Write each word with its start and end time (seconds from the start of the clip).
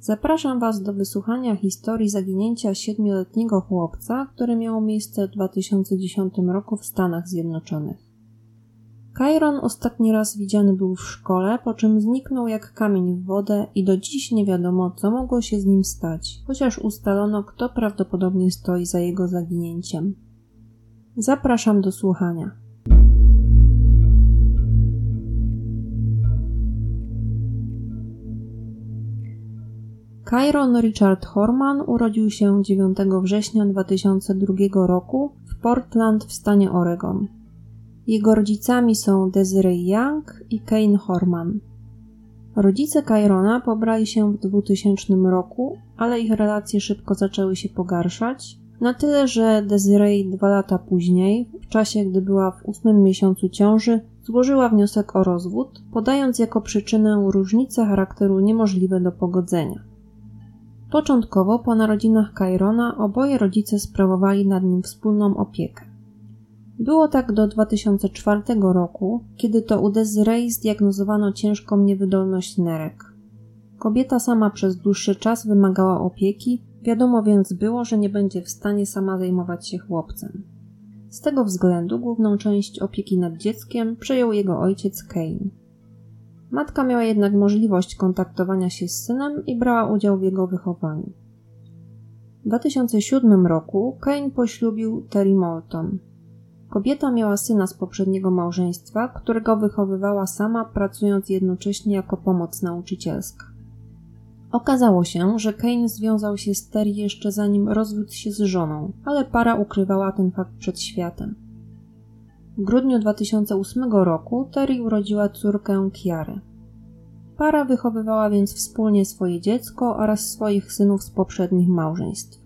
Zapraszam 0.00 0.60
Was 0.60 0.82
do 0.82 0.92
wysłuchania 0.92 1.56
historii 1.56 2.08
zaginięcia 2.08 2.74
siedmioletniego 2.74 3.60
chłopca, 3.60 4.26
które 4.34 4.56
miało 4.56 4.80
miejsce 4.80 5.28
w 5.28 5.30
2010 5.30 6.34
roku 6.46 6.76
w 6.76 6.84
Stanach 6.84 7.28
Zjednoczonych. 7.28 7.96
Kairon 9.14 9.58
ostatni 9.62 10.12
raz 10.12 10.36
widziany 10.36 10.76
był 10.76 10.94
w 10.94 11.00
szkole, 11.00 11.58
po 11.64 11.74
czym 11.74 12.00
zniknął 12.00 12.48
jak 12.48 12.72
kamień 12.72 13.16
w 13.16 13.24
wodę 13.24 13.66
i 13.74 13.84
do 13.84 13.96
dziś 13.96 14.32
nie 14.32 14.46
wiadomo, 14.46 14.90
co 14.90 15.10
mogło 15.10 15.42
się 15.42 15.60
z 15.60 15.66
nim 15.66 15.84
stać, 15.84 16.42
chociaż 16.46 16.78
ustalono, 16.78 17.44
kto 17.44 17.68
prawdopodobnie 17.68 18.50
stoi 18.50 18.86
za 18.86 19.00
jego 19.00 19.28
zaginięciem. 19.28 20.14
Zapraszam 21.16 21.80
do 21.80 21.92
słuchania. 21.92 22.50
Kyron 30.30 30.80
Richard 30.80 31.26
Horman 31.26 31.80
urodził 31.86 32.30
się 32.30 32.62
9 32.64 32.98
września 33.22 33.66
2002 33.66 34.86
roku 34.86 35.32
w 35.46 35.62
Portland 35.62 36.24
w 36.24 36.32
stanie 36.32 36.72
Oregon. 36.72 37.26
Jego 38.06 38.34
rodzicami 38.34 38.96
są 38.96 39.30
Desiree 39.30 39.88
Young 39.88 40.42
i 40.50 40.60
Kane 40.60 40.98
Horman. 40.98 41.60
Rodzice 42.56 43.02
Kyrona 43.02 43.60
pobrali 43.60 44.06
się 44.06 44.32
w 44.32 44.38
2000 44.38 45.14
roku, 45.14 45.78
ale 45.96 46.20
ich 46.20 46.32
relacje 46.32 46.80
szybko 46.80 47.14
zaczęły 47.14 47.56
się 47.56 47.68
pogarszać, 47.68 48.58
na 48.80 48.94
tyle, 48.94 49.28
że 49.28 49.62
Desiree 49.62 50.30
dwa 50.30 50.48
lata 50.48 50.78
później, 50.78 51.48
w 51.62 51.68
czasie 51.68 52.04
gdy 52.04 52.22
była 52.22 52.50
w 52.50 52.68
ósmym 52.68 53.02
miesiącu 53.02 53.48
ciąży, 53.48 54.00
złożyła 54.22 54.68
wniosek 54.68 55.16
o 55.16 55.24
rozwód, 55.24 55.82
podając 55.92 56.38
jako 56.38 56.60
przyczynę 56.60 57.28
różnice 57.30 57.86
charakteru 57.86 58.40
niemożliwe 58.40 59.00
do 59.00 59.12
pogodzenia. 59.12 59.89
Początkowo 60.90 61.58
po 61.58 61.74
narodzinach 61.74 62.32
Kairona 62.32 62.96
oboje 62.98 63.38
rodzice 63.38 63.78
sprawowali 63.78 64.46
nad 64.46 64.64
nim 64.64 64.82
wspólną 64.82 65.36
opiekę. 65.36 65.84
Było 66.78 67.08
tak 67.08 67.32
do 67.32 67.48
2004 67.48 68.42
roku, 68.60 69.24
kiedy 69.36 69.62
to 69.62 69.80
u 69.80 69.90
Desiree 69.90 70.50
zdiagnozowano 70.50 71.32
ciężką 71.32 71.76
niewydolność 71.76 72.58
nerek. 72.58 73.04
Kobieta 73.78 74.18
sama 74.18 74.50
przez 74.50 74.76
dłuższy 74.76 75.14
czas 75.14 75.46
wymagała 75.46 76.00
opieki, 76.00 76.64
wiadomo 76.82 77.22
więc 77.22 77.52
było, 77.52 77.84
że 77.84 77.98
nie 77.98 78.08
będzie 78.08 78.42
w 78.42 78.48
stanie 78.48 78.86
sama 78.86 79.18
zajmować 79.18 79.68
się 79.68 79.78
chłopcem. 79.78 80.42
Z 81.10 81.20
tego 81.20 81.44
względu 81.44 81.98
główną 81.98 82.38
część 82.38 82.78
opieki 82.78 83.18
nad 83.18 83.36
dzieckiem 83.36 83.96
przejął 83.96 84.32
jego 84.32 84.60
ojciec 84.60 85.04
Kane. 85.04 85.59
Matka 86.50 86.84
miała 86.84 87.02
jednak 87.02 87.34
możliwość 87.34 87.94
kontaktowania 87.94 88.70
się 88.70 88.88
z 88.88 89.04
synem 89.04 89.46
i 89.46 89.58
brała 89.58 89.92
udział 89.92 90.18
w 90.18 90.22
jego 90.22 90.46
wychowaniu. 90.46 91.12
W 92.44 92.48
2007 92.48 93.46
roku 93.46 93.96
Kane 94.00 94.30
poślubił 94.30 95.06
Terry 95.10 95.34
Morton. 95.34 95.98
Kobieta 96.70 97.10
miała 97.10 97.36
syna 97.36 97.66
z 97.66 97.74
poprzedniego 97.74 98.30
małżeństwa, 98.30 99.08
którego 99.08 99.56
wychowywała 99.56 100.26
sama, 100.26 100.64
pracując 100.64 101.28
jednocześnie 101.28 101.94
jako 101.94 102.16
pomoc 102.16 102.62
nauczycielska. 102.62 103.46
Okazało 104.52 105.04
się, 105.04 105.38
że 105.38 105.52
Kane 105.52 105.88
związał 105.88 106.36
się 106.36 106.54
z 106.54 106.68
Terry 106.68 106.90
jeszcze 106.90 107.32
zanim 107.32 107.68
rozwiódł 107.68 108.12
się 108.12 108.30
z 108.32 108.38
żoną, 108.38 108.92
ale 109.04 109.24
para 109.24 109.54
ukrywała 109.54 110.12
ten 110.12 110.30
fakt 110.30 110.52
przed 110.58 110.80
światem. 110.80 111.49
W 112.58 112.62
grudniu 112.62 112.98
2008 112.98 113.92
roku 113.92 114.48
Terry 114.52 114.82
urodziła 114.82 115.28
córkę 115.28 115.90
Kiarę. 115.92 116.40
Para 117.36 117.64
wychowywała 117.64 118.30
więc 118.30 118.54
wspólnie 118.54 119.04
swoje 119.04 119.40
dziecko 119.40 119.96
oraz 119.96 120.30
swoich 120.30 120.72
synów 120.72 121.02
z 121.02 121.10
poprzednich 121.10 121.68
małżeństw. 121.68 122.40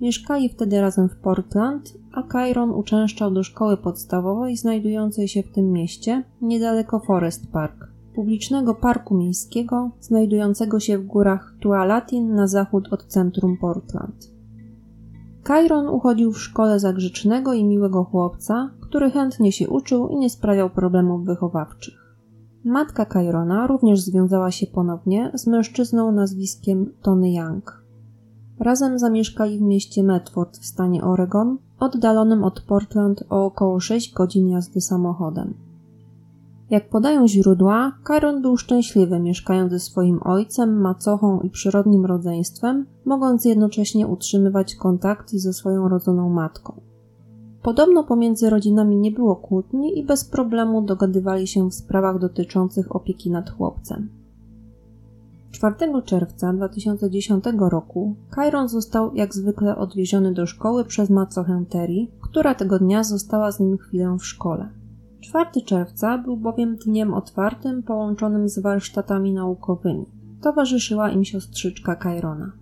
Mieszkali 0.00 0.48
wtedy 0.48 0.80
razem 0.80 1.08
w 1.08 1.16
Portland, 1.16 1.94
a 2.12 2.22
Kyron 2.22 2.70
uczęszczał 2.70 3.30
do 3.30 3.42
szkoły 3.42 3.76
podstawowej 3.76 4.56
znajdującej 4.56 5.28
się 5.28 5.42
w 5.42 5.52
tym 5.52 5.72
mieście, 5.72 6.24
niedaleko 6.40 6.98
Forest 6.98 7.52
Park, 7.52 7.88
publicznego 8.14 8.74
parku 8.74 9.14
miejskiego 9.14 9.90
znajdującego 10.00 10.80
się 10.80 10.98
w 10.98 11.06
górach 11.06 11.54
Tualatin 11.60 12.34
na 12.34 12.46
zachód 12.46 12.88
od 12.92 13.04
centrum 13.04 13.56
Portland. 13.56 14.32
Kyron 15.42 15.88
uchodził 15.88 16.32
w 16.32 16.40
szkole 16.40 16.80
za 16.80 16.92
grzecznego 16.92 17.52
i 17.52 17.64
miłego 17.64 18.04
chłopca, 18.04 18.70
który 18.80 19.10
chętnie 19.10 19.52
się 19.52 19.68
uczył 19.68 20.08
i 20.08 20.16
nie 20.16 20.30
sprawiał 20.30 20.70
problemów 20.70 21.24
wychowawczych. 21.24 22.16
Matka 22.64 23.06
Kyrona 23.06 23.66
również 23.66 24.00
związała 24.00 24.50
się 24.50 24.66
ponownie 24.66 25.30
z 25.34 25.46
mężczyzną 25.46 26.12
nazwiskiem 26.12 26.92
Tony 27.02 27.32
Young. 27.32 27.82
Razem 28.58 28.98
zamieszkali 28.98 29.58
w 29.58 29.62
mieście 29.62 30.02
Medford 30.02 30.58
w 30.58 30.66
stanie 30.66 31.04
Oregon, 31.04 31.58
oddalonym 31.78 32.44
od 32.44 32.60
Portland 32.60 33.24
o 33.30 33.44
około 33.44 33.80
6 33.80 34.14
godzin 34.14 34.48
jazdy 34.48 34.80
samochodem. 34.80 35.54
Jak 36.72 36.88
podają 36.88 37.28
źródła, 37.28 37.92
Kyron 38.04 38.42
był 38.42 38.56
szczęśliwy 38.56 39.20
mieszkając 39.20 39.72
ze 39.72 39.80
swoim 39.80 40.20
ojcem, 40.22 40.80
macochą 40.80 41.40
i 41.40 41.50
przyrodnim 41.50 42.06
rodzeństwem, 42.06 42.86
mogąc 43.04 43.44
jednocześnie 43.44 44.06
utrzymywać 44.06 44.74
kontakty 44.74 45.38
ze 45.38 45.52
swoją 45.52 45.88
rodzoną 45.88 46.30
matką. 46.30 46.80
Podobno 47.62 48.04
pomiędzy 48.04 48.50
rodzinami 48.50 48.96
nie 48.96 49.10
było 49.10 49.36
kłótni 49.36 49.98
i 49.98 50.04
bez 50.04 50.24
problemu 50.24 50.82
dogadywali 50.82 51.46
się 51.46 51.70
w 51.70 51.74
sprawach 51.74 52.18
dotyczących 52.18 52.96
opieki 52.96 53.30
nad 53.30 53.50
chłopcem. 53.50 54.08
4 55.50 55.74
czerwca 56.04 56.52
2010 56.52 57.44
roku 57.58 58.16
Kyron 58.30 58.68
został 58.68 59.14
jak 59.14 59.34
zwykle 59.34 59.76
odwieziony 59.76 60.34
do 60.34 60.46
szkoły 60.46 60.84
przez 60.84 61.10
macochę 61.10 61.64
Terry, 61.68 62.06
która 62.20 62.54
tego 62.54 62.78
dnia 62.78 63.04
została 63.04 63.52
z 63.52 63.60
nim 63.60 63.78
chwilę 63.78 64.16
w 64.20 64.26
szkole. 64.26 64.81
4 65.22 65.62
czerwca 65.66 66.18
był 66.18 66.36
bowiem 66.36 66.76
dniem 66.76 67.14
otwartym 67.14 67.82
połączonym 67.82 68.48
z 68.48 68.58
warsztatami 68.58 69.32
naukowymi. 69.32 70.06
Towarzyszyła 70.40 71.10
im 71.10 71.24
siostrzyczka 71.24 71.96
Kyrona. 71.96 72.52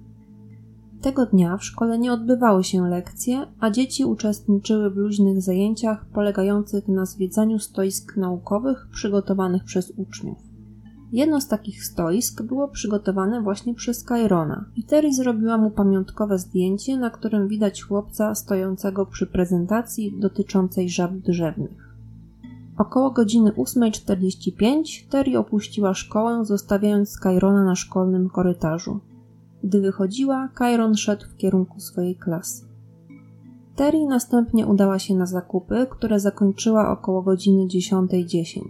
Tego 1.00 1.26
dnia 1.26 1.56
w 1.56 1.64
szkole 1.64 1.98
nie 1.98 2.12
odbywały 2.12 2.64
się 2.64 2.88
lekcje, 2.88 3.46
a 3.60 3.70
dzieci 3.70 4.04
uczestniczyły 4.04 4.90
w 4.90 4.96
luźnych 4.96 5.42
zajęciach 5.42 6.04
polegających 6.04 6.88
na 6.88 7.06
zwiedzaniu 7.06 7.58
stoisk 7.58 8.16
naukowych 8.16 8.88
przygotowanych 8.92 9.64
przez 9.64 9.92
uczniów. 9.96 10.38
Jedno 11.12 11.40
z 11.40 11.48
takich 11.48 11.84
stoisk 11.84 12.42
było 12.42 12.68
przygotowane 12.68 13.42
właśnie 13.42 13.74
przez 13.74 14.04
Kyrona 14.04 14.64
i 14.76 14.84
Terry 14.84 15.14
zrobiła 15.14 15.58
mu 15.58 15.70
pamiątkowe 15.70 16.38
zdjęcie, 16.38 16.96
na 16.96 17.10
którym 17.10 17.48
widać 17.48 17.82
chłopca 17.82 18.34
stojącego 18.34 19.06
przy 19.06 19.26
prezentacji 19.26 20.20
dotyczącej 20.20 20.88
żab 20.88 21.12
drzewnych. 21.12 21.89
Około 22.80 23.10
godziny 23.10 23.50
8.45 23.50 25.10
Terry 25.10 25.38
opuściła 25.38 25.94
szkołę, 25.94 26.44
zostawiając 26.44 27.18
Kyrona 27.18 27.64
na 27.64 27.74
szkolnym 27.74 28.28
korytarzu. 28.28 29.00
Gdy 29.64 29.80
wychodziła, 29.80 30.48
Kyron 30.54 30.94
szedł 30.96 31.24
w 31.26 31.36
kierunku 31.36 31.80
swojej 31.80 32.16
klasy. 32.16 32.64
Terry 33.76 34.06
następnie 34.06 34.66
udała 34.66 34.98
się 34.98 35.14
na 35.14 35.26
zakupy, 35.26 35.86
które 35.90 36.20
zakończyła 36.20 36.90
około 36.90 37.22
godziny 37.22 37.66
10.10. 37.66 38.06
.10. 38.26 38.62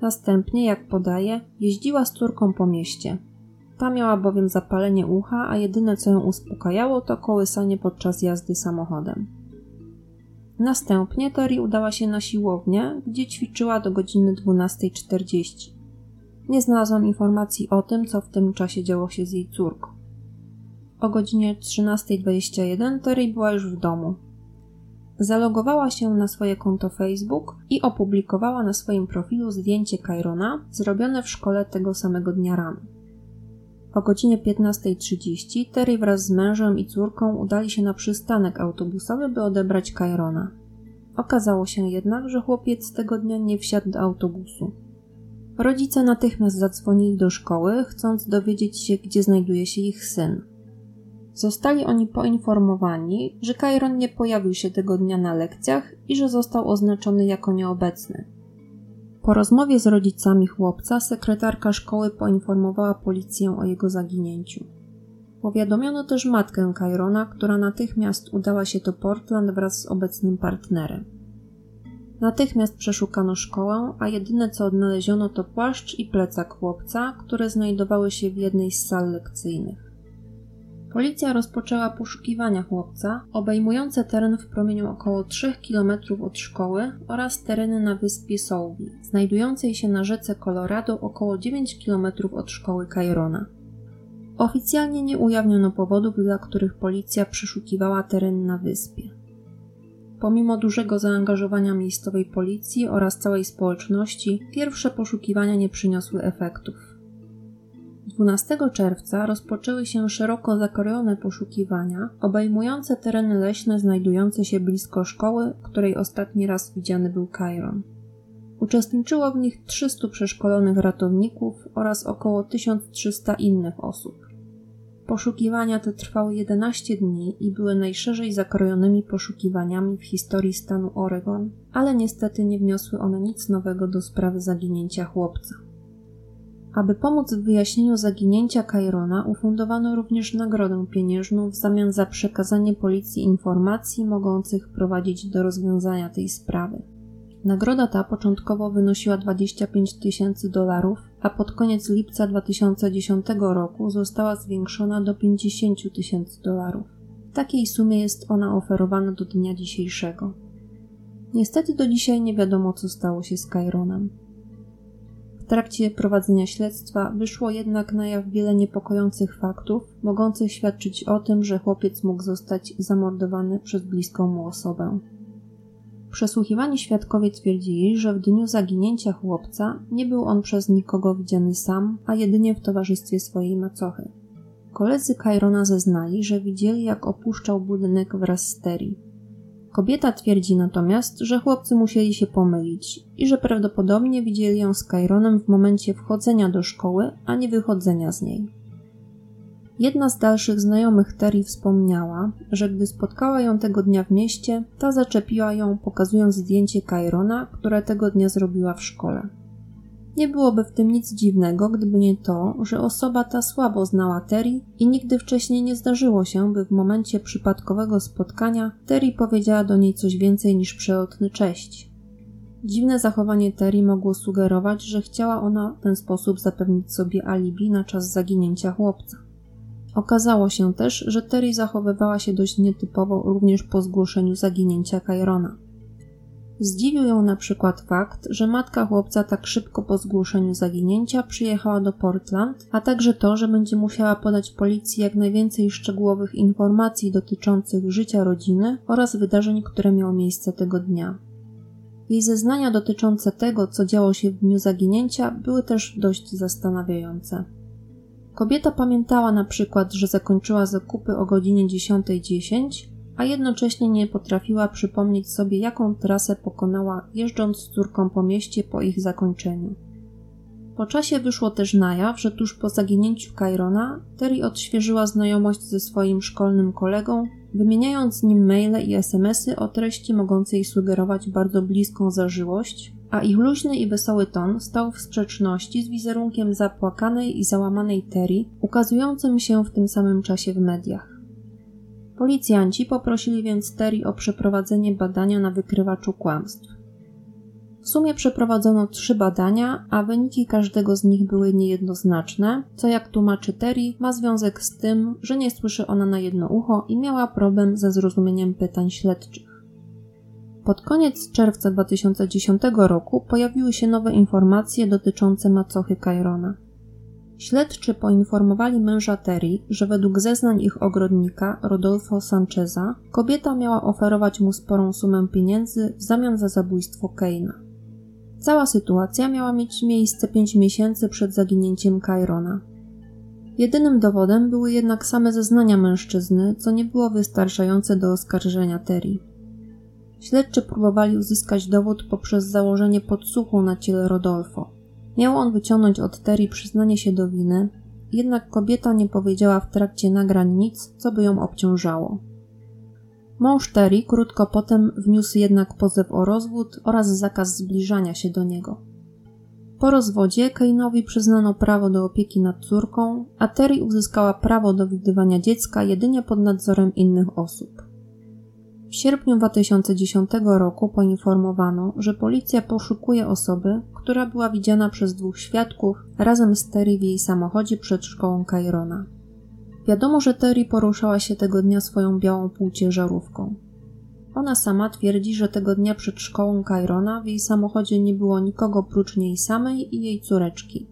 Następnie, 0.00 0.64
jak 0.64 0.88
podaje, 0.88 1.40
jeździła 1.60 2.04
z 2.04 2.12
córką 2.12 2.52
po 2.52 2.66
mieście. 2.66 3.18
Ta 3.78 3.90
miała 3.90 4.16
bowiem 4.16 4.48
zapalenie 4.48 5.06
ucha, 5.06 5.48
a 5.48 5.56
jedyne 5.56 5.96
co 5.96 6.10
ją 6.10 6.20
uspokajało 6.20 7.00
to 7.00 7.16
kołysanie 7.16 7.78
podczas 7.78 8.22
jazdy 8.22 8.54
samochodem. 8.54 9.39
Następnie 10.60 11.30
Terry 11.30 11.62
udała 11.62 11.92
się 11.92 12.06
na 12.06 12.20
siłownię, 12.20 13.02
gdzie 13.06 13.26
ćwiczyła 13.26 13.80
do 13.80 13.90
godziny 13.90 14.34
12.40. 14.34 15.70
Nie 16.48 16.62
znalazłam 16.62 17.06
informacji 17.06 17.70
o 17.70 17.82
tym, 17.82 18.06
co 18.06 18.20
w 18.20 18.28
tym 18.28 18.52
czasie 18.52 18.84
działo 18.84 19.08
się 19.08 19.26
z 19.26 19.32
jej 19.32 19.48
córką. 19.48 19.88
O 21.00 21.08
godzinie 21.08 21.56
13.21 21.56 23.00
Terry 23.00 23.28
była 23.28 23.52
już 23.52 23.66
w 23.66 23.80
domu. 23.80 24.14
Zalogowała 25.18 25.90
się 25.90 26.10
na 26.10 26.28
swoje 26.28 26.56
konto 26.56 26.88
Facebook 26.88 27.56
i 27.70 27.82
opublikowała 27.82 28.62
na 28.62 28.72
swoim 28.72 29.06
profilu 29.06 29.50
zdjęcie 29.50 29.98
Kyrona 29.98 30.64
zrobione 30.70 31.22
w 31.22 31.28
szkole 31.28 31.64
tego 31.64 31.94
samego 31.94 32.32
dnia 32.32 32.56
rano. 32.56 32.80
O 33.94 34.02
godzinie 34.02 34.38
15.30 34.38 35.70
Terry 35.72 35.98
wraz 35.98 36.26
z 36.26 36.30
mężem 36.30 36.78
i 36.78 36.86
córką 36.86 37.36
udali 37.36 37.70
się 37.70 37.82
na 37.82 37.94
przystanek 37.94 38.60
autobusowy, 38.60 39.28
by 39.28 39.42
odebrać 39.42 39.92
Kyrona. 39.92 40.50
Okazało 41.16 41.66
się 41.66 41.88
jednak, 41.88 42.28
że 42.28 42.40
chłopiec 42.40 42.92
tego 42.92 43.18
dnia 43.18 43.38
nie 43.38 43.58
wsiadł 43.58 43.90
do 43.90 44.00
autobusu. 44.00 44.72
Rodzice 45.58 46.02
natychmiast 46.02 46.58
zadzwonili 46.58 47.16
do 47.16 47.30
szkoły, 47.30 47.84
chcąc 47.84 48.28
dowiedzieć 48.28 48.80
się, 48.80 48.96
gdzie 48.96 49.22
znajduje 49.22 49.66
się 49.66 49.80
ich 49.80 50.04
syn. 50.04 50.42
Zostali 51.34 51.84
oni 51.84 52.06
poinformowani, 52.06 53.38
że 53.42 53.54
Kairon 53.54 53.98
nie 53.98 54.08
pojawił 54.08 54.54
się 54.54 54.70
tego 54.70 54.98
dnia 54.98 55.18
na 55.18 55.34
lekcjach 55.34 55.92
i 56.08 56.16
że 56.16 56.28
został 56.28 56.68
oznaczony 56.68 57.24
jako 57.24 57.52
nieobecny. 57.52 58.24
Po 59.30 59.34
rozmowie 59.34 59.80
z 59.80 59.86
rodzicami 59.86 60.46
chłopca 60.46 61.00
sekretarka 61.00 61.72
szkoły 61.72 62.10
poinformowała 62.10 62.94
policję 62.94 63.56
o 63.56 63.64
jego 63.64 63.90
zaginięciu. 63.90 64.64
Powiadomiono 65.42 66.04
też 66.04 66.26
matkę 66.26 66.72
Kyrona, 66.74 67.26
która 67.26 67.58
natychmiast 67.58 68.34
udała 68.34 68.64
się 68.64 68.78
do 68.78 68.92
Portland 68.92 69.50
wraz 69.50 69.82
z 69.82 69.86
obecnym 69.86 70.38
partnerem. 70.38 71.04
Natychmiast 72.20 72.76
przeszukano 72.76 73.34
szkołę, 73.34 73.94
a 73.98 74.08
jedyne 74.08 74.50
co 74.50 74.64
odnaleziono 74.64 75.28
to 75.28 75.44
płaszcz 75.44 75.98
i 75.98 76.06
plecak 76.06 76.54
chłopca, 76.54 77.16
które 77.18 77.50
znajdowały 77.50 78.10
się 78.10 78.30
w 78.30 78.36
jednej 78.36 78.70
z 78.70 78.86
sal 78.86 79.10
lekcyjnych. 79.12 79.89
Policja 80.92 81.32
rozpoczęła 81.32 81.90
poszukiwania 81.90 82.62
chłopca, 82.62 83.24
obejmujące 83.32 84.04
teren 84.04 84.38
w 84.38 84.46
promieniu 84.46 84.90
około 84.90 85.24
3 85.24 85.52
km 85.68 85.92
od 86.22 86.38
szkoły 86.38 86.92
oraz 87.08 87.42
tereny 87.42 87.80
na 87.80 87.94
wyspie 87.94 88.38
Soulby, 88.38 88.90
znajdującej 89.02 89.74
się 89.74 89.88
na 89.88 90.04
rzece 90.04 90.34
Colorado 90.34 91.00
około 91.00 91.38
9 91.38 91.86
km 91.86 92.06
od 92.32 92.50
szkoły 92.50 92.86
Cairona. 92.94 93.46
Oficjalnie 94.38 95.02
nie 95.02 95.18
ujawniono 95.18 95.70
powodów, 95.70 96.14
dla 96.16 96.38
których 96.38 96.74
policja 96.74 97.24
przeszukiwała 97.24 98.02
teren 98.02 98.46
na 98.46 98.58
wyspie. 98.58 99.02
Pomimo 100.20 100.56
dużego 100.56 100.98
zaangażowania 100.98 101.74
miejscowej 101.74 102.24
policji 102.24 102.88
oraz 102.88 103.18
całej 103.18 103.44
społeczności, 103.44 104.40
pierwsze 104.52 104.90
poszukiwania 104.90 105.54
nie 105.54 105.68
przyniosły 105.68 106.22
efektów. 106.22 106.89
12 108.14 108.58
czerwca 108.72 109.26
rozpoczęły 109.26 109.86
się 109.86 110.08
szeroko 110.08 110.58
zakrojone 110.58 111.16
poszukiwania 111.16 112.08
obejmujące 112.20 112.96
tereny 112.96 113.34
leśne 113.34 113.80
znajdujące 113.80 114.44
się 114.44 114.60
blisko 114.60 115.04
szkoły, 115.04 115.52
której 115.62 115.96
ostatni 115.96 116.46
raz 116.46 116.74
widziany 116.74 117.10
był 117.10 117.26
Kairon. 117.26 117.82
Uczestniczyło 118.60 119.30
w 119.30 119.36
nich 119.36 119.64
300 119.66 120.08
przeszkolonych 120.08 120.76
ratowników 120.78 121.68
oraz 121.74 122.06
około 122.06 122.42
1300 122.42 123.34
innych 123.34 123.84
osób. 123.84 124.26
Poszukiwania 125.06 125.80
te 125.80 125.92
trwały 125.92 126.34
11 126.34 126.96
dni 126.96 127.36
i 127.40 127.52
były 127.52 127.74
najszerzej 127.74 128.32
zakrojonymi 128.32 129.02
poszukiwaniami 129.02 129.98
w 129.98 130.04
historii 130.04 130.52
stanu 130.52 130.90
Oregon, 130.94 131.50
ale 131.72 131.94
niestety 131.94 132.44
nie 132.44 132.58
wniosły 132.58 132.98
one 132.98 133.20
nic 133.20 133.48
nowego 133.48 133.88
do 133.88 134.02
sprawy 134.02 134.40
zaginięcia 134.40 135.04
chłopca. 135.04 135.69
Aby 136.74 136.94
pomóc 136.94 137.34
w 137.34 137.44
wyjaśnieniu 137.44 137.96
zaginięcia 137.96 138.62
Kyrona, 138.62 139.24
ufundowano 139.24 139.96
również 139.96 140.34
nagrodę 140.34 140.86
pieniężną 140.90 141.50
w 141.50 141.54
zamian 141.54 141.92
za 141.92 142.06
przekazanie 142.06 142.74
policji 142.74 143.22
informacji 143.22 144.04
mogących 144.04 144.68
prowadzić 144.68 145.26
do 145.26 145.42
rozwiązania 145.42 146.08
tej 146.08 146.28
sprawy. 146.28 146.82
Nagroda 147.44 147.86
ta 147.86 148.04
początkowo 148.04 148.70
wynosiła 148.70 149.18
25 149.18 149.94
tysięcy 149.98 150.50
dolarów, 150.50 150.98
a 151.20 151.30
pod 151.30 151.52
koniec 151.52 151.90
lipca 151.90 152.26
2010 152.26 153.26
roku 153.40 153.90
została 153.90 154.36
zwiększona 154.36 155.00
do 155.00 155.14
50 155.14 155.78
tysięcy 155.94 156.42
dolarów. 156.42 156.86
W 157.30 157.32
takiej 157.32 157.66
sumie 157.66 158.00
jest 158.00 158.30
ona 158.30 158.56
oferowana 158.56 159.12
do 159.12 159.24
dnia 159.24 159.54
dzisiejszego. 159.54 160.32
Niestety 161.34 161.74
do 161.74 161.88
dzisiaj 161.88 162.20
nie 162.20 162.36
wiadomo, 162.36 162.72
co 162.72 162.88
stało 162.88 163.22
się 163.22 163.36
z 163.36 163.46
Kaironem. 163.46 164.08
Trakcie 165.50 165.90
prowadzenia 165.90 166.46
śledztwa 166.46 167.12
wyszło 167.16 167.50
jednak 167.50 167.92
na 167.92 168.08
jaw 168.08 168.28
wiele 168.28 168.54
niepokojących 168.54 169.38
faktów, 169.38 169.82
mogących 170.02 170.52
świadczyć 170.52 171.04
o 171.04 171.20
tym, 171.20 171.44
że 171.44 171.58
chłopiec 171.58 172.04
mógł 172.04 172.22
zostać 172.22 172.74
zamordowany 172.78 173.58
przez 173.58 173.82
bliską 173.82 174.26
mu 174.26 174.46
osobę. 174.46 174.98
Przesłuchiwani 176.10 176.78
świadkowie 176.78 177.30
twierdzili, 177.30 177.96
że 177.96 178.14
w 178.14 178.20
dniu 178.20 178.46
zaginięcia 178.46 179.12
chłopca 179.12 179.80
nie 179.90 180.06
był 180.06 180.24
on 180.24 180.42
przez 180.42 180.68
nikogo 180.68 181.14
widziany 181.14 181.54
sam, 181.54 181.98
a 182.06 182.14
jedynie 182.14 182.54
w 182.54 182.60
towarzystwie 182.60 183.20
swojej 183.20 183.56
macochy. 183.56 184.08
Koledzy 184.72 185.14
Kyrona 185.14 185.64
zeznali, 185.64 186.24
że 186.24 186.40
widzieli 186.40 186.82
jak 186.82 187.06
opuszczał 187.06 187.60
budynek 187.60 188.16
wraz 188.16 188.48
z 188.48 188.60
Terry. 188.60 188.94
Kobieta 189.72 190.12
twierdzi 190.12 190.56
natomiast, 190.56 191.18
że 191.18 191.38
chłopcy 191.38 191.74
musieli 191.74 192.14
się 192.14 192.26
pomylić 192.26 193.04
i 193.18 193.26
że 193.26 193.38
prawdopodobnie 193.38 194.22
widzieli 194.22 194.58
ją 194.58 194.74
z 194.74 194.84
Kyronem 194.84 195.40
w 195.40 195.48
momencie 195.48 195.94
wchodzenia 195.94 196.48
do 196.48 196.62
szkoły, 196.62 197.10
a 197.26 197.34
nie 197.34 197.48
wychodzenia 197.48 198.12
z 198.12 198.22
niej. 198.22 198.48
Jedna 199.78 200.08
z 200.08 200.18
dalszych 200.18 200.60
znajomych 200.60 201.12
Terry 201.12 201.42
wspomniała, 201.42 202.32
że 202.52 202.70
gdy 202.70 202.86
spotkała 202.86 203.40
ją 203.40 203.58
tego 203.58 203.82
dnia 203.82 204.04
w 204.04 204.10
mieście, 204.10 204.64
ta 204.78 204.92
zaczepiła 204.92 205.52
ją, 205.52 205.78
pokazując 205.78 206.34
zdjęcie 206.34 206.82
Kairona, 206.82 207.46
które 207.52 207.82
tego 207.82 208.10
dnia 208.10 208.28
zrobiła 208.28 208.74
w 208.74 208.82
szkole. 208.82 209.28
Nie 210.16 210.28
byłoby 210.28 210.64
w 210.64 210.72
tym 210.72 210.88
nic 210.88 211.14
dziwnego, 211.14 211.68
gdyby 211.68 211.98
nie 211.98 212.16
to, 212.16 212.54
że 212.62 212.80
osoba 212.80 213.24
ta 213.24 213.42
słabo 213.42 213.86
znała 213.86 214.20
Terry 214.20 214.60
i 214.78 214.88
nigdy 214.88 215.18
wcześniej 215.18 215.62
nie 215.62 215.76
zdarzyło 215.76 216.24
się, 216.24 216.52
by 216.52 216.64
w 216.64 216.70
momencie 216.70 217.20
przypadkowego 217.20 218.00
spotkania 218.00 218.72
Terry 218.86 219.12
powiedziała 219.12 219.64
do 219.64 219.76
niej 219.76 219.94
coś 219.94 220.16
więcej 220.16 220.56
niż 220.56 220.74
przelotny 220.74 221.30
cześć. 221.30 221.90
Dziwne 222.64 222.98
zachowanie 222.98 223.52
Terry 223.52 223.82
mogło 223.82 224.14
sugerować, 224.14 224.82
że 224.82 225.02
chciała 225.02 225.42
ona 225.42 225.76
w 225.78 225.82
ten 225.82 225.96
sposób 225.96 226.40
zapewnić 226.40 226.94
sobie 226.94 227.26
alibi 227.26 227.70
na 227.70 227.84
czas 227.84 228.12
zaginięcia 228.12 228.72
chłopca. 228.72 229.16
Okazało 229.94 230.48
się 230.48 230.74
też, 230.74 231.04
że 231.08 231.22
Terry 231.22 231.54
zachowywała 231.54 232.18
się 232.18 232.32
dość 232.32 232.58
nietypowo 232.58 233.22
również 233.22 233.62
po 233.62 233.82
zgłoszeniu 233.82 234.34
zaginięcia 234.34 235.00
Kyrona. 235.00 235.56
Zdziwił 236.60 237.04
ją 237.04 237.22
na 237.22 237.36
przykład 237.36 237.80
fakt, 237.80 238.28
że 238.30 238.46
matka 238.46 238.86
chłopca 238.86 239.24
tak 239.24 239.46
szybko 239.46 239.82
po 239.82 239.98
zgłoszeniu 239.98 240.54
zaginięcia 240.54 241.22
przyjechała 241.22 241.80
do 241.80 241.92
Portland, 241.92 242.66
a 242.72 242.80
także 242.80 243.14
to, 243.14 243.36
że 243.36 243.48
będzie 243.48 243.76
musiała 243.76 244.16
podać 244.16 244.50
policji 244.50 245.02
jak 245.02 245.14
najwięcej 245.14 245.70
szczegółowych 245.70 246.34
informacji 246.34 247.12
dotyczących 247.12 247.90
życia 247.92 248.24
rodziny 248.24 248.78
oraz 248.86 249.16
wydarzeń, 249.16 249.62
które 249.62 249.92
miały 249.92 250.12
miejsce 250.12 250.52
tego 250.52 250.80
dnia. 250.80 251.18
Jej 252.10 252.22
zeznania 252.22 252.70
dotyczące 252.70 253.32
tego, 253.32 253.66
co 253.66 253.86
działo 253.86 254.12
się 254.12 254.30
w 254.30 254.38
dniu 254.38 254.58
zaginięcia, 254.58 255.30
były 255.30 255.62
też 255.62 255.98
dość 255.98 256.30
zastanawiające. 256.30 257.44
Kobieta 258.34 258.70
pamiętała 258.70 259.32
na 259.32 259.44
przykład, 259.44 259.92
że 259.92 260.06
zakończyła 260.06 260.66
zakupy 260.66 261.16
o 261.16 261.26
godzinie 261.26 261.66
10.10, 261.66 262.88
a 263.20 263.24
jednocześnie 263.24 263.88
nie 263.88 264.06
potrafiła 264.06 264.68
przypomnieć 264.68 265.30
sobie, 265.30 265.58
jaką 265.58 265.94
trasę 265.94 266.36
pokonała 266.36 267.06
jeżdżąc 267.14 267.56
z 267.56 267.68
córką 267.68 268.10
po 268.10 268.22
mieście 268.22 268.64
po 268.64 268.82
ich 268.82 269.00
zakończeniu. 269.00 269.74
Po 270.76 270.86
czasie 270.86 271.18
wyszło 271.18 271.50
też 271.50 271.74
na 271.74 271.96
jaw, 271.96 272.20
że 272.20 272.30
tuż 272.30 272.54
po 272.54 272.68
zaginięciu 272.68 273.34
Kyrona 273.34 274.00
Terry 274.16 274.44
odświeżyła 274.44 275.06
znajomość 275.06 275.62
ze 275.62 275.80
swoim 275.80 276.22
szkolnym 276.22 276.72
kolegą, 276.72 277.26
wymieniając 277.54 278.14
z 278.14 278.22
nim 278.22 278.46
maile 278.46 278.88
i 278.88 278.94
smsy 278.94 279.56
o 279.56 279.68
treści 279.68 280.14
mogącej 280.14 280.64
sugerować 280.64 281.30
bardzo 281.30 281.62
bliską 281.62 282.10
zażyłość, 282.10 282.92
a 283.10 283.20
ich 283.20 283.36
luźny 283.36 283.76
i 283.76 283.86
wesoły 283.86 284.26
ton 284.26 284.60
stał 284.60 284.92
w 284.92 285.00
sprzeczności 285.00 285.82
z 285.82 285.88
wizerunkiem 285.88 286.54
zapłakanej 286.54 287.38
i 287.38 287.44
załamanej 287.44 288.02
Terry, 288.02 288.44
ukazującym 288.60 289.38
się 289.38 289.64
w 289.64 289.70
tym 289.70 289.88
samym 289.88 290.22
czasie 290.22 290.52
w 290.52 290.58
mediach. 290.58 291.19
Policjanci 292.20 292.86
poprosili 292.86 293.42
więc 293.42 293.76
Terry 293.76 294.04
o 294.04 294.12
przeprowadzenie 294.12 294.94
badania 294.94 295.40
na 295.40 295.50
wykrywaczu 295.50 296.12
kłamstw. 296.12 296.68
W 297.82 297.88
sumie 297.88 298.14
przeprowadzono 298.14 298.86
trzy 298.86 299.14
badania, 299.14 299.86
a 299.90 300.02
wyniki 300.02 300.46
każdego 300.46 300.96
z 300.96 301.04
nich 301.04 301.26
były 301.26 301.54
niejednoznaczne, 301.54 302.62
co 302.76 302.88
jak 302.88 303.08
tłumaczy 303.08 303.52
Terry 303.52 303.82
ma 303.98 304.12
związek 304.12 304.62
z 304.62 304.76
tym, 304.76 305.14
że 305.22 305.36
nie 305.36 305.50
słyszy 305.50 305.86
ona 305.86 306.06
na 306.06 306.18
jedno 306.18 306.48
ucho 306.48 306.84
i 306.88 306.98
miała 306.98 307.26
problem 307.26 307.76
ze 307.76 307.92
zrozumieniem 307.92 308.54
pytań 308.54 308.90
śledczych. 308.90 309.64
Pod 310.64 310.80
koniec 310.80 311.32
czerwca 311.32 311.70
2010 311.70 312.62
roku 312.76 313.24
pojawiły 313.28 313.72
się 313.72 313.86
nowe 313.86 314.12
informacje 314.12 314.86
dotyczące 314.86 315.50
macochy 315.50 315.96
Kyrona. 315.96 316.54
Śledczy 317.40 317.94
poinformowali 317.94 318.80
męża 318.80 319.16
Terry, 319.16 319.58
że 319.70 319.86
według 319.86 320.20
zeznań 320.20 320.62
ich 320.62 320.82
ogrodnika, 320.82 321.58
Rodolfo 321.62 322.20
Sancheza, 322.20 322.94
kobieta 323.10 323.54
miała 323.54 323.82
oferować 323.82 324.40
mu 324.40 324.52
sporą 324.52 324.92
sumę 324.92 325.26
pieniędzy 325.32 325.94
w 325.98 326.02
zamian 326.02 326.38
za 326.38 326.48
zabójstwo 326.48 327.08
Keina. 327.08 327.52
Cała 328.38 328.66
sytuacja 328.66 329.28
miała 329.28 329.52
mieć 329.52 329.82
miejsce 329.82 330.28
5 330.28 330.54
miesięcy 330.54 331.08
przed 331.08 331.34
zaginięciem 331.34 332.00
Kyrona. 332.00 332.60
Jedynym 333.58 334.00
dowodem 334.00 334.50
były 334.50 334.72
jednak 334.72 335.06
same 335.06 335.32
zeznania 335.32 335.76
mężczyzny, 335.76 336.54
co 336.58 336.70
nie 336.70 336.84
było 336.84 337.10
wystarczające 337.10 337.96
do 337.96 338.12
oskarżenia 338.12 338.78
Terry. 338.78 339.18
Śledczy 340.20 340.62
próbowali 340.62 341.16
uzyskać 341.16 341.66
dowód 341.66 342.02
poprzez 342.10 342.44
założenie 342.44 343.00
podsłuchu 343.00 343.62
na 343.62 343.76
ciele 343.76 344.08
Rodolfo. 344.08 344.79
Miał 345.16 345.36
on 345.36 345.52
wyciągnąć 345.52 346.00
od 346.00 346.22
Terry 346.22 346.48
przyznanie 346.48 346.96
się 346.96 347.12
do 347.12 347.28
winy, 347.28 347.68
jednak 348.12 348.50
kobieta 348.50 348.92
nie 348.92 349.08
powiedziała 349.08 349.60
w 349.60 349.70
trakcie 349.70 350.10
nagrań 350.10 350.50
nic, 350.50 350.94
co 350.96 351.12
by 351.12 351.22
ją 351.22 351.42
obciążało. 351.42 352.18
Mąż 353.38 353.72
Terry 353.72 354.02
krótko 354.02 354.46
potem 354.46 354.92
wniósł 354.96 355.38
jednak 355.38 355.74
pozew 355.74 356.12
o 356.12 356.24
rozwód 356.24 356.80
oraz 356.84 357.18
zakaz 357.18 357.56
zbliżania 357.56 358.14
się 358.14 358.30
do 358.30 358.44
niego. 358.44 358.80
Po 359.78 359.90
rozwodzie 359.90 360.50
Kane'owi 360.50 361.04
przyznano 361.04 361.54
prawo 361.54 361.90
do 361.90 362.04
opieki 362.04 362.40
nad 362.40 362.64
córką, 362.64 363.24
a 363.38 363.48
Terry 363.48 363.82
uzyskała 363.84 364.34
prawo 364.34 364.72
do 364.72 364.88
widywania 364.88 365.40
dziecka 365.40 365.82
jedynie 365.82 366.22
pod 366.22 366.38
nadzorem 366.38 366.94
innych 366.94 367.38
osób. 367.38 367.79
W 368.90 368.94
sierpniu 368.94 369.36
2010 369.36 370.30
roku 370.44 370.88
poinformowano, 370.88 371.92
że 371.96 372.14
policja 372.14 372.62
poszukuje 372.62 373.28
osoby, 373.28 373.80
która 373.94 374.26
była 374.26 374.50
widziana 374.50 374.88
przez 374.88 375.14
dwóch 375.14 375.38
świadków 375.38 375.96
razem 376.18 376.56
z 376.56 376.70
Terry 376.70 376.98
w 376.98 377.02
jej 377.02 377.18
samochodzie 377.18 377.76
przed 377.76 378.04
szkołą 378.04 378.44
Kairona. 378.44 379.06
Wiadomo, 379.88 380.20
że 380.20 380.34
Terry 380.34 380.64
poruszała 380.64 381.18
się 381.18 381.36
tego 381.36 381.62
dnia 381.62 381.80
swoją 381.80 382.18
białą 382.18 382.48
półciężarówką. 382.48 383.54
Ona 384.34 384.54
sama 384.54 384.90
twierdzi, 384.90 385.34
że 385.34 385.48
tego 385.48 385.74
dnia 385.74 385.94
przed 385.94 386.20
szkołą 386.20 386.64
Kairona 386.64 387.20
w 387.20 387.26
jej 387.26 387.38
samochodzie 387.38 388.00
nie 388.00 388.14
było 388.14 388.40
nikogo 388.40 388.82
prócz 388.82 389.16
niej 389.16 389.36
samej 389.36 389.96
i 389.96 390.02
jej 390.02 390.20
córeczki. 390.20 390.86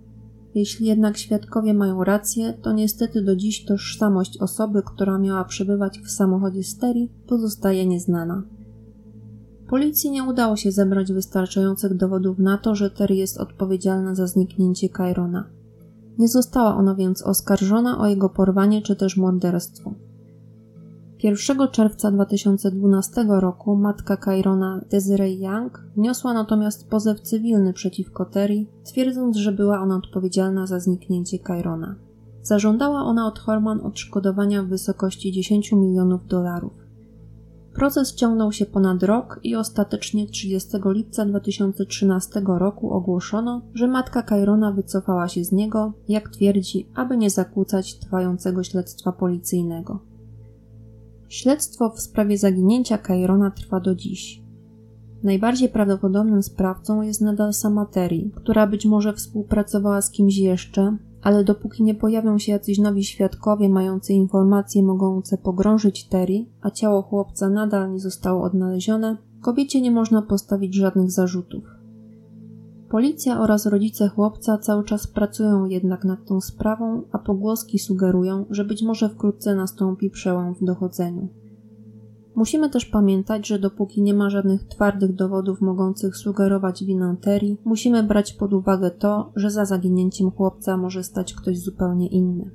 Jeśli 0.54 0.86
jednak 0.86 1.18
świadkowie 1.18 1.74
mają 1.74 2.04
rację, 2.04 2.52
to 2.62 2.72
niestety 2.72 3.22
do 3.22 3.36
dziś 3.36 3.64
tożsamość 3.64 4.38
osoby, 4.38 4.82
która 4.86 5.18
miała 5.18 5.44
przebywać 5.44 6.00
w 6.00 6.10
samochodzie 6.10 6.62
Steri, 6.62 7.10
pozostaje 7.26 7.86
nieznana. 7.86 8.42
Policji 9.68 10.10
nie 10.10 10.24
udało 10.24 10.56
się 10.56 10.72
zebrać 10.72 11.12
wystarczających 11.12 11.96
dowodów 11.96 12.38
na 12.38 12.58
to, 12.58 12.74
że 12.74 12.90
Terry 12.90 13.14
jest 13.14 13.38
odpowiedzialna 13.38 14.14
za 14.14 14.26
zniknięcie 14.26 14.88
Kairona. 14.88 15.44
Nie 16.18 16.28
została 16.28 16.76
ona 16.76 16.94
więc 16.94 17.22
oskarżona 17.22 17.98
o 17.98 18.06
jego 18.06 18.28
porwanie 18.28 18.82
czy 18.82 18.96
też 18.96 19.16
morderstwo. 19.16 19.94
1 21.22 21.68
czerwca 21.72 22.10
2012 22.10 23.24
roku 23.28 23.76
matka 23.76 24.16
Kairona 24.16 24.80
Desiree 24.90 25.40
Young 25.40 25.82
wniosła 25.96 26.34
natomiast 26.34 26.90
pozew 26.90 27.20
cywilny 27.20 27.72
przeciwko 27.72 28.24
Terry, 28.24 28.66
twierdząc, 28.84 29.36
że 29.36 29.52
była 29.52 29.80
ona 29.80 29.96
odpowiedzialna 29.96 30.66
za 30.66 30.80
zniknięcie 30.80 31.38
Kairona. 31.38 31.96
Zażądała 32.42 33.00
ona 33.00 33.26
od 33.26 33.38
Horman 33.38 33.80
odszkodowania 33.80 34.62
w 34.62 34.68
wysokości 34.68 35.32
10 35.32 35.72
milionów 35.72 36.26
dolarów. 36.26 36.72
Proces 37.74 38.14
ciągnął 38.14 38.52
się 38.52 38.66
ponad 38.66 39.02
rok 39.02 39.40
i 39.42 39.56
ostatecznie 39.56 40.26
30 40.26 40.78
lipca 40.84 41.24
2013 41.24 42.42
roku 42.46 42.92
ogłoszono, 42.92 43.62
że 43.74 43.88
matka 43.88 44.22
Kairona 44.22 44.72
wycofała 44.72 45.28
się 45.28 45.44
z 45.44 45.52
niego, 45.52 45.92
jak 46.08 46.28
twierdzi, 46.28 46.88
aby 46.94 47.16
nie 47.16 47.30
zakłócać 47.30 47.98
trwającego 47.98 48.62
śledztwa 48.62 49.12
policyjnego. 49.12 50.07
Śledztwo 51.28 51.90
w 51.90 52.00
sprawie 52.00 52.38
zaginięcia 52.38 52.98
Kairona 52.98 53.50
trwa 53.50 53.80
do 53.80 53.94
dziś. 53.94 54.42
Najbardziej 55.22 55.68
prawdopodobnym 55.68 56.42
sprawcą 56.42 57.02
jest 57.02 57.20
nadal 57.20 57.52
sama 57.52 57.86
Terry, 57.86 58.30
która 58.34 58.66
być 58.66 58.86
może 58.86 59.12
współpracowała 59.12 60.02
z 60.02 60.10
kimś 60.10 60.38
jeszcze, 60.38 60.96
ale 61.22 61.44
dopóki 61.44 61.82
nie 61.82 61.94
pojawią 61.94 62.38
się 62.38 62.52
jacyś 62.52 62.78
nowi 62.78 63.04
świadkowie 63.04 63.68
mający 63.68 64.12
informacje 64.12 64.82
mogące 64.82 65.38
pogrążyć 65.38 66.08
Terry, 66.08 66.46
a 66.60 66.70
ciało 66.70 67.02
chłopca 67.02 67.48
nadal 67.48 67.92
nie 67.92 68.00
zostało 68.00 68.42
odnalezione, 68.42 69.16
kobiecie 69.40 69.80
nie 69.80 69.90
można 69.90 70.22
postawić 70.22 70.74
żadnych 70.74 71.10
zarzutów. 71.10 71.77
Policja 72.88 73.40
oraz 73.40 73.66
rodzice 73.66 74.08
chłopca 74.08 74.58
cały 74.58 74.84
czas 74.84 75.06
pracują 75.06 75.64
jednak 75.64 76.04
nad 76.04 76.26
tą 76.26 76.40
sprawą, 76.40 77.02
a 77.12 77.18
pogłoski 77.18 77.78
sugerują, 77.78 78.46
że 78.50 78.64
być 78.64 78.82
może 78.82 79.08
wkrótce 79.08 79.54
nastąpi 79.54 80.10
przełom 80.10 80.54
w 80.54 80.64
dochodzeniu. 80.64 81.28
Musimy 82.34 82.70
też 82.70 82.84
pamiętać, 82.86 83.46
że 83.46 83.58
dopóki 83.58 84.02
nie 84.02 84.14
ma 84.14 84.30
żadnych 84.30 84.64
twardych 84.64 85.14
dowodów 85.14 85.60
mogących 85.60 86.16
sugerować 86.16 86.84
winę 86.84 87.16
Terry, 87.20 87.56
musimy 87.64 88.02
brać 88.02 88.32
pod 88.32 88.52
uwagę 88.52 88.90
to, 88.90 89.32
że 89.36 89.50
za 89.50 89.64
zaginięciem 89.64 90.30
chłopca 90.30 90.76
może 90.76 91.04
stać 91.04 91.34
ktoś 91.34 91.58
zupełnie 91.58 92.08
inny. 92.08 92.50